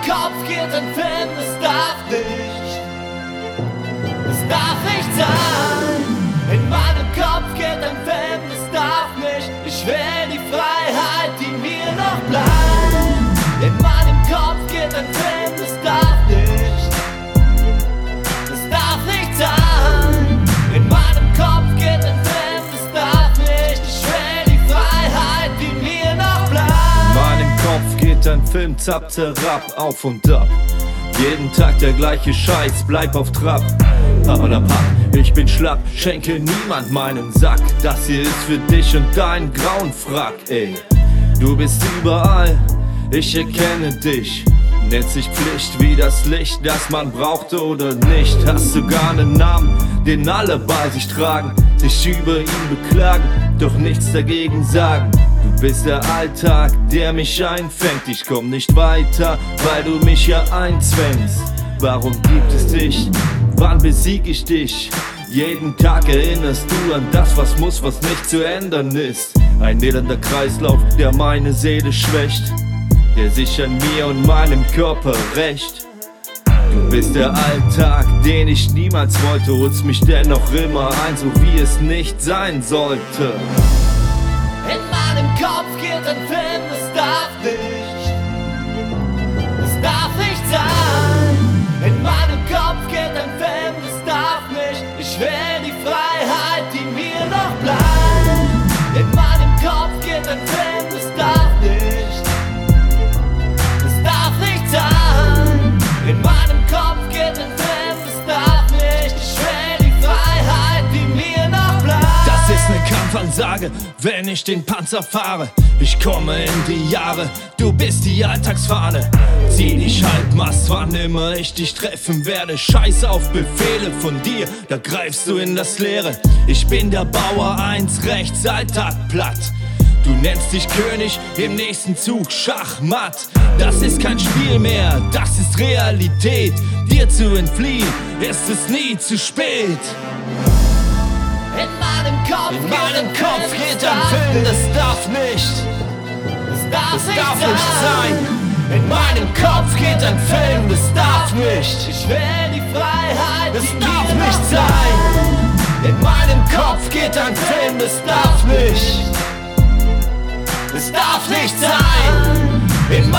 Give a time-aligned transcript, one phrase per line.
[0.00, 2.80] Kopf geht ein Film, es darf nicht.
[4.30, 5.71] Es darf nicht sein.
[28.32, 30.48] Ein Film zapp, zerrapp, auf und ab.
[31.18, 33.62] Jeden Tag der gleiche Scheiß, bleib auf Trab.
[34.26, 37.60] Aber papp, ich bin schlapp, schenke niemand meinen Sack.
[37.82, 40.74] Das hier ist für dich und deinen grauen Frack, ey.
[41.40, 42.58] Du bist überall,
[43.10, 44.46] ich erkenne dich.
[44.88, 48.38] Nennt sich Pflicht wie das Licht, das man brauchte oder nicht.
[48.46, 53.24] Hast sogar einen Namen, den alle bei sich tragen, sich über ihn beklagen,
[53.58, 55.10] doch nichts dagegen sagen.
[55.42, 58.06] Du bist der Alltag, der mich einfängt.
[58.06, 61.40] Ich komm nicht weiter, weil du mich ja einzwängst.
[61.80, 63.10] Warum gibt es dich?
[63.56, 64.90] Wann besieg ich dich?
[65.28, 69.34] Jeden Tag erinnerst du an das, was muss, was nicht zu ändern ist.
[69.60, 72.52] Ein elender Kreislauf, der meine Seele schwächt,
[73.16, 75.86] der sich an mir und meinem Körper rächt.
[76.72, 81.60] Du bist der Alltag, den ich niemals wollte, holst mich dennoch immer ein, so wie
[81.60, 83.32] es nicht sein sollte.
[85.12, 87.30] In meinem Kopf geht ein Film, es darf
[113.22, 115.50] ne Kampfansage, wenn ich den Panzer fahre.
[115.80, 119.10] Ich komme in die Jahre, du bist die Alltagsfahne.
[119.50, 122.56] Zieh dich Halbmast, wann immer ich dich treffen werde.
[122.56, 126.16] Scheiß auf Befehle von dir, da greifst du in das Leere.
[126.46, 129.40] Ich bin der Bauer 1 rechts, Alltag platt.
[130.04, 133.28] Du nennst dich König, im nächsten Zug Schachmatt.
[133.58, 136.54] Das ist kein Spiel mehr, das ist Realität.
[136.90, 137.86] Dir zu entfliehen,
[138.20, 139.78] ist es nie zu spät.
[141.54, 141.68] In
[142.32, 145.52] Kopf, In meinem Kopf geht ein Film, das darf nicht.
[146.50, 148.42] Es darf, Das darf nicht sein.
[148.74, 151.88] In meinem Kopf geht ein Film, das darf nicht.
[151.90, 153.52] Ich will die Freiheit.
[153.52, 154.94] Das darf nicht sein.
[155.84, 159.12] In meinem Kopf geht ein Film, das darf nicht.
[160.74, 162.62] Es darf nicht sein.
[162.88, 163.10] In